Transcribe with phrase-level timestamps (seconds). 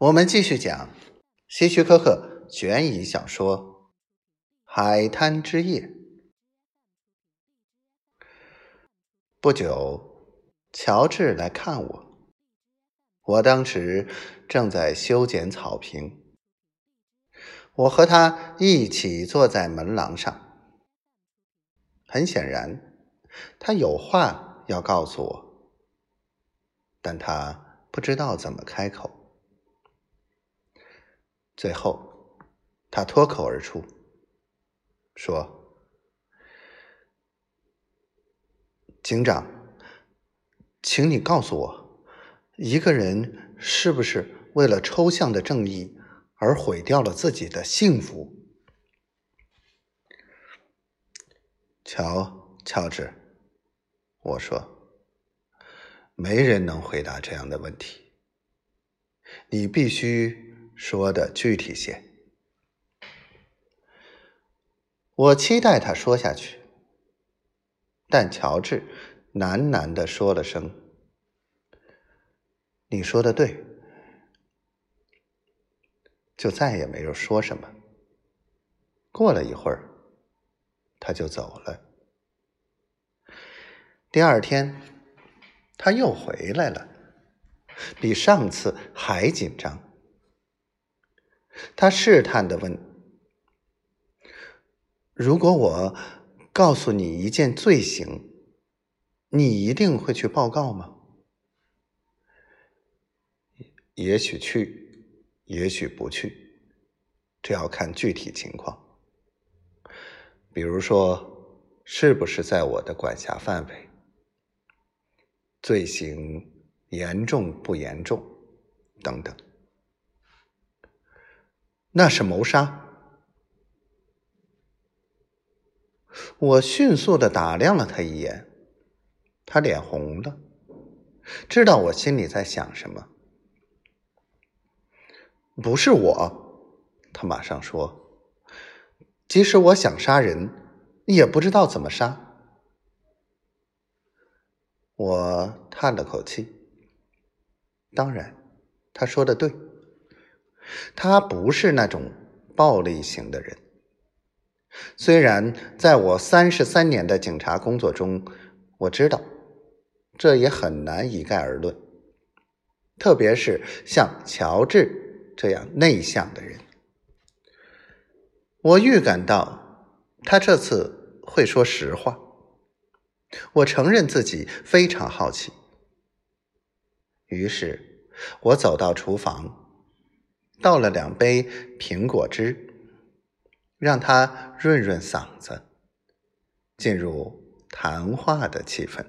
[0.00, 0.88] 我们继续讲
[1.46, 3.58] 希区柯克悬疑小说
[4.64, 5.82] 《海滩之夜》。
[9.42, 10.40] 不久，
[10.72, 12.30] 乔治来看我，
[13.24, 14.08] 我当时
[14.48, 16.34] 正在修剪草坪。
[17.74, 20.64] 我和他一起坐在门廊上。
[22.06, 22.96] 很显然，
[23.58, 25.72] 他有话要告诉我，
[27.02, 29.19] 但他不知道怎么开口。
[31.60, 32.40] 最后，
[32.90, 33.84] 他脱口而出
[35.14, 35.76] 说
[39.04, 39.46] ：“警长，
[40.80, 42.06] 请你告诉我，
[42.56, 45.98] 一个人是不是为了抽象的正义
[46.36, 48.34] 而毁掉了自己的幸福？”
[51.84, 53.12] 乔，乔治，
[54.22, 54.96] 我说
[56.16, 58.14] ：“没人能回答这样的问题。
[59.50, 60.46] 你必须。”
[60.82, 62.02] 说的具体些。
[65.14, 66.58] 我期待他说下去，
[68.08, 68.82] 但乔治
[69.34, 70.74] 喃喃的说了声
[72.88, 73.62] ：“你说的对。”
[76.34, 77.70] 就再也没有说什么。
[79.12, 79.84] 过了一会儿，
[80.98, 81.82] 他就走了。
[84.10, 84.80] 第二天，
[85.76, 86.88] 他又回来了，
[88.00, 89.89] 比上次还紧张。
[91.76, 92.78] 他试探的问
[95.14, 95.96] ：“如果我
[96.52, 98.30] 告诉你一件罪行，
[99.28, 100.96] 你一定会去报告吗
[103.94, 105.04] ？”“也许去，
[105.44, 106.60] 也许不去，
[107.42, 108.98] 这要看具体情况。
[110.52, 113.88] 比如说，是不是在我的管辖范围？
[115.62, 116.50] 罪行
[116.88, 118.24] 严重不严重？
[119.02, 119.36] 等等。”
[121.92, 122.86] 那是谋杀。
[126.38, 128.48] 我迅速的打量了他一眼，
[129.44, 130.38] 他脸红了，
[131.48, 133.08] 知道我心里在想什么。
[135.56, 138.24] 不是我，他马上说，
[139.28, 140.48] 即使我想杀人，
[141.06, 142.36] 也不知道怎么杀。
[144.96, 146.56] 我叹了口气。
[147.94, 148.36] 当然，
[148.92, 149.69] 他说的对。
[150.94, 152.12] 他不是那种
[152.56, 153.56] 暴力型的人。
[154.96, 158.24] 虽然在我三十三年的警察工作中，
[158.78, 159.20] 我知道
[160.16, 161.76] 这也很难一概而论，
[162.98, 166.60] 特别是像乔治这样内向的人。
[168.62, 172.18] 我预感到他这次会说实话。
[173.54, 175.52] 我承认自己非常好奇，
[177.26, 178.06] 于是
[178.40, 179.69] 我走到厨房。
[180.60, 181.42] 倒了两杯
[181.78, 182.74] 苹果汁，
[183.78, 185.62] 让他润润嗓子，
[186.76, 189.04] 进入谈话的气氛。